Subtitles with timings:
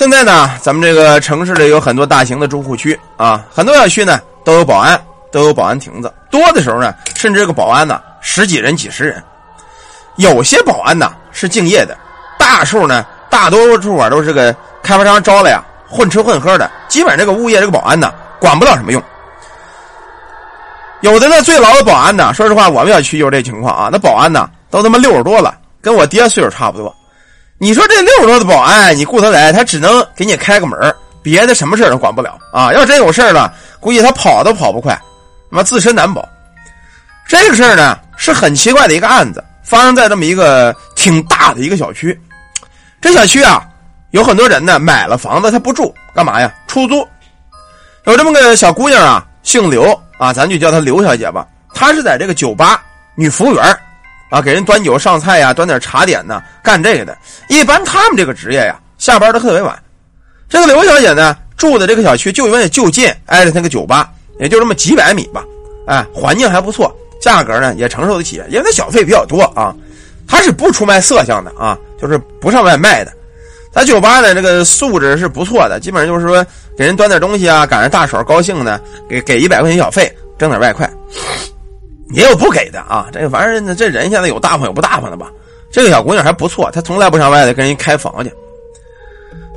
[0.00, 4.98] 现在呢，咱们这个城市里有很多大型的住户区啊，很多小区呢都有保安，
[5.30, 9.22] 都有保安亭子，多的时候呢，甚至这个保安呢十几人、几十人。
[10.16, 11.94] 有些保安呢是敬业的，
[12.38, 19.02] 大数呢大多数啊都是个开发商招来呀，混吃混喝的，基本这个物业这个保安呢管不了什么用。
[21.02, 26.96] 有的呢最老的保安呢，说实话，我们小区就是这情况啊，那保安呢都他妈六十多了，跟我爹岁数差不多。
[27.62, 30.78] 你说这六十多的保安，你雇他来，他只能给你开个门
[31.22, 32.72] 别的什么事都管不了啊。
[32.72, 34.98] 要真有事了，估计他跑都跑不快，
[35.50, 36.26] 妈自身难保。
[37.28, 39.44] 这个事儿呢是很奇怪的一个案子。
[39.62, 42.18] 发生在这么一个挺大的一个小区，
[42.98, 43.62] 这小区啊，
[44.12, 46.50] 有很多人呢买了房子他不住，干嘛呀？
[46.66, 47.06] 出租。
[48.04, 51.46] 有这么个小姑娘啊，姓刘啊，咱就叫她刘小姐吧。
[51.74, 52.82] 她是在这个酒吧
[53.14, 53.78] 女服务员
[54.30, 57.16] 啊，给人端酒上菜呀，端点茶点呢，干这个的。
[57.48, 59.78] 一般他们这个职业呀，下班都特别晚。
[60.48, 65.44] 这个刘小姐呢，住的这个小区就因为就近，挨着那个酒吧，也就这么几百米吧，
[65.86, 66.90] 哎，环境还不错。
[67.20, 69.74] 价格呢也承受得起，因为他小费比较多啊。
[70.26, 73.12] 他是不出卖色相的啊，就是不上外卖的。
[73.72, 76.46] 他酒吧呢，这个素质是不错的，基本上就是说
[76.78, 80.88] 给人端点东西啊，赶上大手高兴呢，给给一百块钱小费，挣点外快。
[82.12, 85.30] 也有不给的啊，这个反正这人现在有大方有不大方的吧。
[85.70, 88.32] 这个小姑娘还不错，她从来不上外头跟人开房去。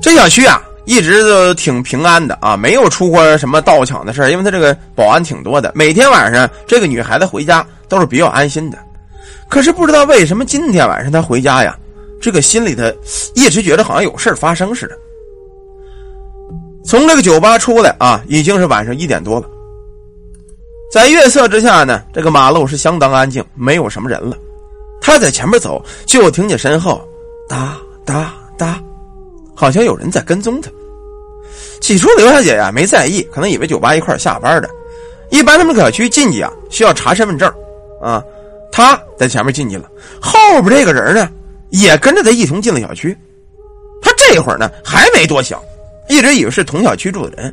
[0.02, 0.62] 这小区啊。
[0.86, 8.78] 一直都挺平安的啊，没有出过什么盗抢的事因为他这个保安挺多的，每天晚上这个女孩子回家都是比较安心的。
[9.48, 11.74] 可是不知道为什么今天晚上她回家呀，
[12.22, 12.84] 这个心里头
[13.34, 14.98] 一直觉得好像有事发生似的。
[16.84, 19.48] 从这个酒吧出来啊，已经是晚上一点多了。
[20.94, 24.38] 在月色之下呢，这个马路是相当安静，没有什么人了。
[25.02, 27.04] 他在前面走，就听见身后
[27.50, 28.80] 哒哒哒。
[29.56, 30.70] 好像有人在跟踪他。
[31.82, 34.70] 起初刘小姐呀没在意，可能以为酒吧一块下班的。
[35.32, 37.52] 一般他们小区进去啊需要查身份证，
[38.00, 38.24] 啊，
[38.72, 39.90] 他在前面进去了，
[40.22, 41.28] 后边这个人呢
[41.72, 43.18] 也跟着他一同进了小区。
[44.00, 45.60] 他这会儿呢还没多想，
[46.08, 47.52] 一直以为是同小区住的人。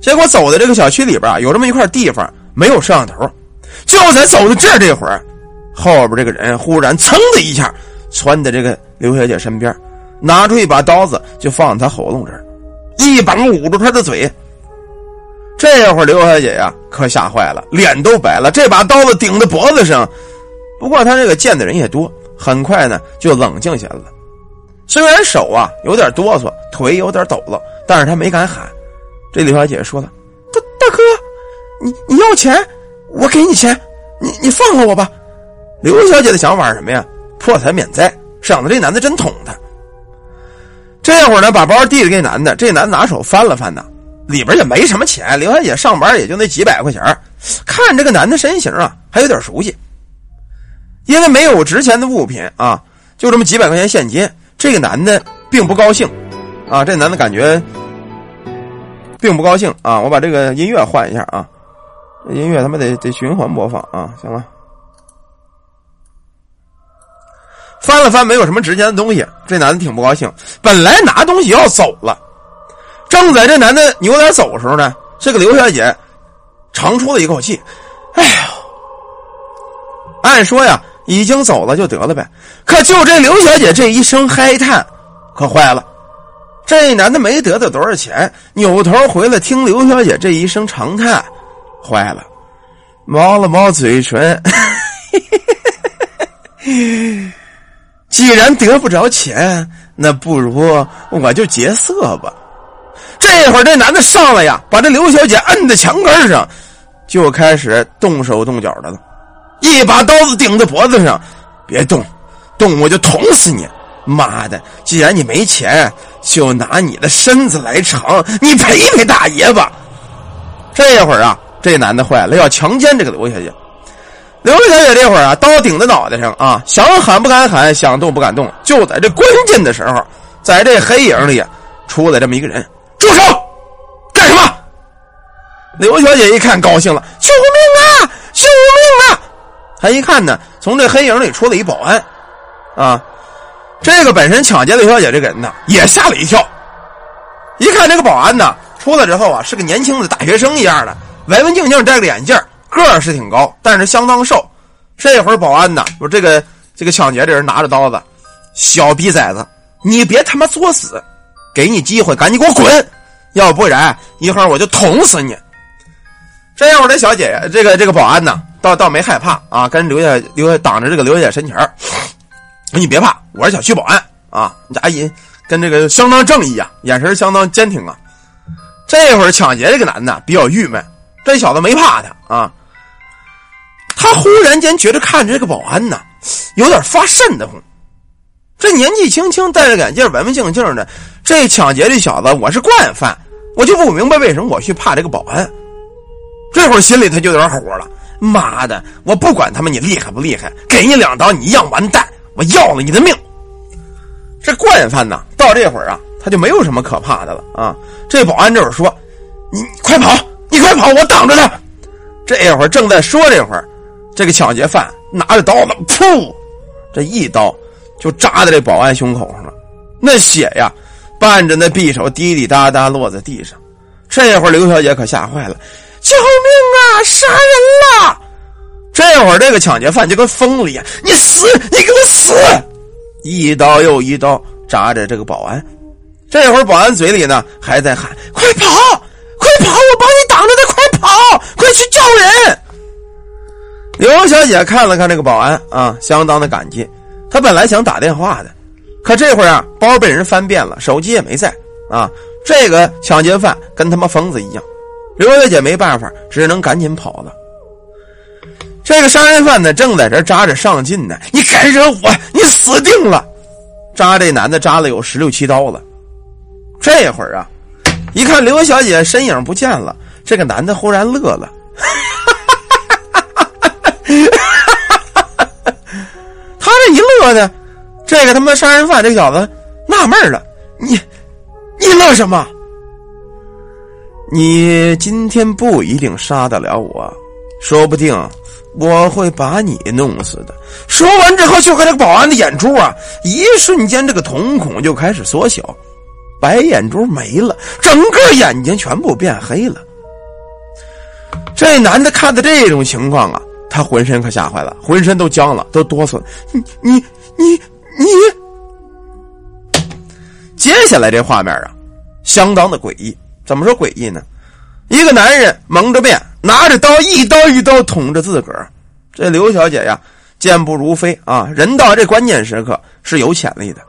[0.00, 3.28] 结果走的这个小区里边啊有这么一块地方没有摄像头，
[3.86, 5.24] 就在走到这这会儿，
[5.74, 7.72] 后边这个人忽然噌的一下
[8.10, 9.74] 窜在这个刘小姐身边。
[10.20, 12.44] 拿出一把刀子，就放在她喉咙这儿，
[12.98, 14.30] 一把捂住她的嘴。
[15.58, 18.50] 这会儿刘小姐呀，可吓坏了，脸都白了。
[18.52, 20.08] 这把刀子顶在脖子上，
[20.78, 24.04] 不过他这个见的人也多，很快呢就冷静下来了。
[24.86, 28.68] 虽然手啊有点哆嗦，腿有点抖了，但是他没敢喊。
[29.32, 30.10] 这刘小姐说了
[30.52, 31.02] ：“大大哥，
[31.82, 32.56] 你你要钱，
[33.10, 33.78] 我给你钱，
[34.20, 35.10] 你你放了我吧。”
[35.82, 37.04] 刘小姐的想法是什么呀？
[37.40, 39.52] 破财免灾，省得这男的真捅她。
[41.02, 43.84] 这会儿呢，把包递给这男的，这男的拿手翻了翻呢，
[44.28, 45.36] 里边也没什么钱。
[45.40, 47.02] 刘小姐上班也就那几百块钱
[47.66, 49.76] 看这个男的身形啊，还有点熟悉。
[51.06, 52.80] 因为没有值钱的物品啊，
[53.18, 56.08] 就这么几百块钱现金，这个男的并不高兴
[56.70, 56.84] 啊。
[56.84, 57.60] 这男的感觉
[59.18, 59.98] 并不高兴啊。
[60.00, 61.44] 我把这个音乐换一下啊，
[62.30, 64.10] 音乐他妈得得循环播放啊。
[64.20, 64.44] 行了。
[67.80, 69.26] 翻了翻，没有什么值钱的东西。
[69.44, 72.16] 这男的挺不高兴，本来拿东西要走了，
[73.08, 75.94] 正在这男的扭脸走的时候呢，这个刘小姐
[76.72, 77.60] 长出了一口气
[78.14, 78.30] ：“哎呦！”
[80.22, 82.24] 按说呀，已经走了就得了呗。
[82.64, 84.86] 可就这刘小姐这一声嗨叹，
[85.34, 85.84] 可坏了。
[86.64, 91.22] 这男的没得到多少钱，扭头回来听刘小姐这一声长叹，
[91.82, 92.22] 坏了，
[93.04, 94.40] 猫了猫嘴唇。
[98.08, 102.32] 既然得不着钱，那不如我就劫色吧。
[103.18, 106.46] 这会儿这男的上来呀，把这刘小姐摁在墙根上，
[107.06, 109.00] 就开始动手动脚的了，
[109.60, 111.20] 一把刀子顶在脖子上，
[111.66, 112.04] 别动，
[112.58, 113.66] 动我就捅死你！
[114.04, 115.90] 妈的，既然你没钱，
[116.20, 119.72] 就拿你的身子来偿，你赔赔大爷吧。
[120.74, 123.52] 这会儿啊，这男的坏了，要强奸这个刘小姐。
[124.42, 128.52] 刘小姐这会儿啊，刀顶在脑袋上啊，想喊不敢喊，想动不敢动。
[128.64, 130.04] 就在这关键的时候，
[130.42, 131.42] 在这黑影里
[131.86, 132.60] 出来这么一个人，
[132.98, 133.22] 住手！
[134.12, 134.52] 干什么？
[135.78, 138.10] 刘小姐一看，高兴了，救命啊！
[138.32, 139.20] 救命啊！
[139.80, 142.04] 她一看呢，从这黑影里出来一保安，
[142.74, 143.00] 啊，
[143.80, 146.44] 这个本身抢劫刘小姐这个人呢，也吓了一跳。
[147.58, 150.96] 一看这个保安呢，出来之后啊，是个年轻的大学生一样的，
[151.32, 152.38] 文文静静，戴个眼镜。
[152.68, 154.46] 个儿是挺高，但是相当瘦。
[154.98, 156.42] 这会儿保安呢，说这个
[156.76, 158.00] 这个抢劫的人拿着刀子，
[158.54, 159.46] 小逼崽子，
[159.82, 161.02] 你别他妈作死，
[161.54, 162.90] 给你机会，赶紧给我滚，
[163.32, 165.34] 要不然一会儿我就捅死你。
[166.54, 171.56] 这会儿这小姐姐，这个这个保安呢，倒倒没害怕啊，跟刘下刘下挡着这个刘小姐身前
[172.72, 175.10] 你别怕，我是小区保安啊，你阿姨
[175.48, 177.96] 跟这个相当正义啊，眼神相当坚挺啊。
[178.86, 180.84] 这会儿抢劫这个男的比较郁闷，
[181.24, 182.52] 这小子没怕他啊，
[183.96, 186.00] 他忽然间觉得看着这个保安呢，
[186.56, 187.54] 有点发瘆得慌。
[188.58, 190.86] 这年纪轻轻，戴着眼镜，文文静静的，
[191.24, 193.16] 这抢劫这小子我是惯犯，
[193.56, 195.48] 我就不明白为什么我去怕这个保安。
[196.52, 197.88] 这会儿心里他就有点火了，
[198.20, 203.14] 妈的，我不管他们你厉害不厉害，给你两刀你一样完蛋，我要了你的命。
[204.42, 207.74] 这惯犯呢，到这会儿啊，他就没有什么可怕的了啊。
[208.08, 208.94] 这保安这会儿说
[209.50, 210.14] ：“你快跑，
[210.82, 211.50] 好，我挡着他。”
[212.26, 213.68] 这会儿正在说这会儿，
[214.16, 216.32] 这个抢劫犯拿着刀子，噗，
[216.92, 217.54] 这一刀
[218.00, 219.52] 就扎在这保安胸口上了，
[220.00, 220.72] 那血呀，
[221.20, 223.58] 伴着那匕首滴滴答答落在地上。
[224.08, 225.56] 这会儿刘小姐可吓坏了。
[226.00, 226.24] 救命
[226.76, 226.82] 啊！
[227.04, 228.18] 杀人了！
[228.92, 232.34] 这会儿这个抢劫犯就跟疯了一样，你死，你给我死！
[233.24, 235.64] 一刀又一刀扎着这个保安。
[236.30, 238.66] 这会儿保安嘴里呢还在喊：“，快跑！
[239.92, 241.08] 我帮你挡着他，快跑，
[241.56, 242.58] 快去救人！”
[243.98, 246.88] 刘小姐看了看这个保安啊，相当的感激。
[247.30, 248.50] 她本来想打电话的，
[249.04, 251.52] 可这会儿啊，包被人翻遍了，手机也没在
[251.90, 252.10] 啊。
[252.44, 254.62] 这个抢劫犯跟他妈疯子一样。
[255.16, 257.32] 刘小姐没办法，只能赶紧跑了。
[258.82, 261.16] 这个杀人犯呢，正在这扎着上劲呢。
[261.30, 263.24] 你敢惹我，你死定了！
[263.94, 265.80] 扎这男的扎了有十六七刀了。
[266.80, 267.48] 这会儿啊，
[268.14, 271.48] 一看刘小姐身影不见了，这个男的忽然乐了。
[277.22, 277.48] 说的，
[278.04, 279.48] 这个他妈杀人犯这小子
[279.86, 280.42] 纳闷了：
[280.76, 280.98] 你，
[281.78, 282.44] 你乐什么？
[284.32, 287.14] 你今天不一定杀得了我，
[287.60, 288.12] 说不定
[288.76, 290.54] 我会把你弄死的。
[290.88, 292.92] 说完之后，就看这个保安的眼珠啊，
[293.22, 295.62] 一瞬间这个瞳孔就开始缩小，
[296.40, 299.80] 白眼珠没了，整个眼睛全部变黑了。
[301.54, 303.40] 这男的看到这种情况啊，
[303.72, 306.22] 他浑身可吓坏了，浑身都僵了，都哆嗦。
[306.52, 306.92] 你你
[307.38, 307.58] 你
[307.98, 308.06] 你，
[310.56, 311.70] 接下来这画面啊，
[312.22, 313.16] 相当的诡异。
[313.46, 314.22] 怎么说诡异呢？
[314.88, 318.68] 一个男人蒙着面，拿着刀，一刀一刀捅着自个儿。
[319.10, 319.98] 这刘小姐呀，
[320.38, 321.48] 健步如飞啊！
[321.56, 323.80] 人到这关键时刻是有潜力的。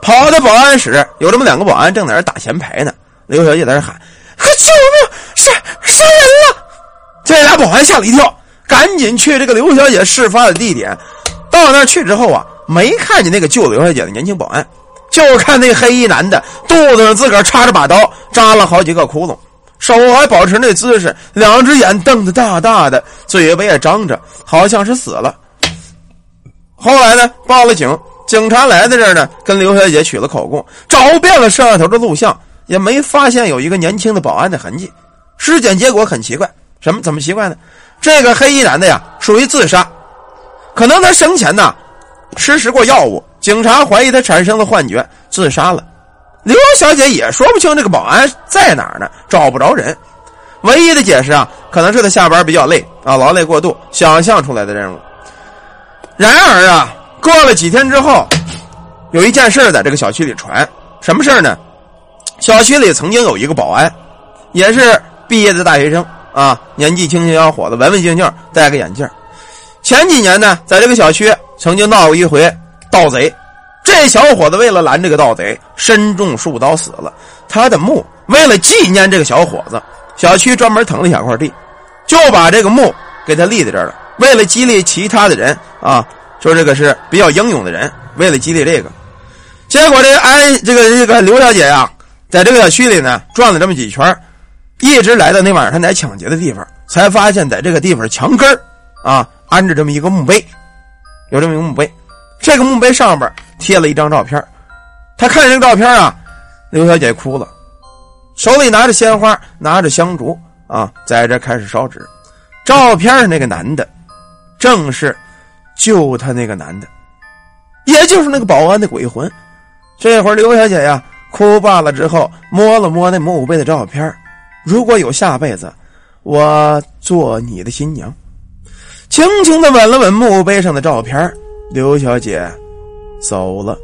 [0.00, 2.94] 跑到保安室，有这么两个保安正在那打前排呢。
[3.26, 3.94] 刘小姐在那喊
[4.38, 5.10] ：“快救命！
[5.36, 6.66] 杀杀人了！”
[7.24, 8.36] 这俩保安吓了一跳，
[8.72, 10.96] 赶紧去这个刘小姐事发的地点。
[11.50, 14.66] 到那去之后啊，没看见那个救刘小姐的年轻保安。
[15.10, 19.36] 就看那黑衣男的肚子上自个儿插着把刀，扎了好几个窟窿，
[19.78, 25.36] 手还保持那姿势，两只眼瞪得大大的，嘴巴也张着，好像是死了。
[26.74, 27.94] 后来呢，报了警，
[28.26, 32.34] 警察来在这儿呢，跟刘小姐取了口供，找遍了摄像头的录像，
[32.64, 34.90] 也没发现有一个年轻的保安的痕迹。
[35.36, 37.02] 尸检结果很奇怪，什么？
[37.02, 37.56] 怎么奇怪呢？
[38.02, 39.88] 这个黑衣男的呀，属于自杀，
[40.74, 41.72] 可能他生前呢，
[42.36, 43.22] 吃食过药物。
[43.40, 45.82] 警察怀疑他产生了幻觉，自杀了。
[46.42, 49.96] 刘小姐也说不清这个保安在哪儿呢，找不着人。
[50.62, 54.98] 唯一的解释啊，可能是他下班比较累啊，劳累过度想象出来的任务。
[56.16, 58.26] 然而啊，过了几天之后，
[59.12, 60.68] 有一件事在这个小区里传，
[61.00, 61.56] 什么事呢？
[62.40, 63.92] 小区里曾经有一个保安，
[64.50, 69.08] 也是毕业的大学生啊，年纪轻轻小伙子，文文静静，戴个眼镜。
[69.82, 72.50] 前几年呢，在这个小区曾经闹过一回。
[72.90, 73.34] 盗贼，
[73.82, 77.10] 这小伙子为了拦这个盗贼，身中数刀死了。
[77.48, 79.82] 他的墓为了纪念这个小伙子，
[80.14, 81.50] 小区专门腾了一小块地，
[82.06, 83.94] 就把这个墓给他立在这儿了。
[84.18, 86.06] 为了激励其他的人啊，
[86.38, 88.92] 说这个是比较英勇的人，为了激励这个，
[89.68, 91.90] 结果这个安这个这个刘小姐呀，
[92.28, 94.14] 在这个小区里呢转了这么几圈，
[94.82, 98.60] 一直来到那晚上他来抢劫的地方，才发现在这个地方墙根
[99.04, 100.44] 啊安着这么一个墓碑，
[101.30, 101.90] 有这么一个墓碑。
[102.40, 104.44] 这个墓碑上边贴了一张照片，
[105.16, 106.12] 他看这个照片啊，
[106.70, 107.46] 刘小姐哭了，
[108.34, 110.36] 手里拿着鲜花，拿着香烛
[110.66, 112.04] 啊，在这开始烧纸。
[112.64, 113.88] 照片上那个男的，
[114.58, 115.16] 正是
[115.76, 116.88] 救他那个男的，
[117.84, 119.30] 也就是那个保安的鬼魂。
[119.96, 124.12] 这会儿刘小姐呀，哭罢了之后，摸了摸那墓碑的照片，
[124.64, 125.72] 如果有下辈子，
[126.22, 128.12] 我做你的新娘。
[129.08, 131.32] 轻轻的吻了吻墓碑上的照片。
[131.70, 132.46] 刘小姐
[133.20, 133.78] 走了。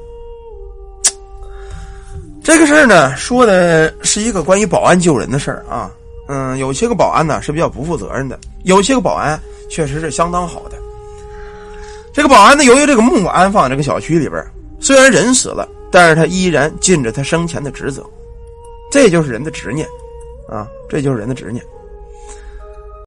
[2.42, 5.90] 这个事儿呢，说的是一个关于保安救人的事儿啊。
[6.28, 10.76] 嗯，有些个保安呢是比较不负责任的，有些个保安确实是相当好的。
[12.12, 14.44] 这个保安呢，由于这个墓安放这个小区里边，
[14.80, 18.04] 虽然人死了，但是他依然尽着他生前的职责，
[18.90, 19.88] 这就是人的执念
[20.48, 21.64] 啊，这就是人的执念。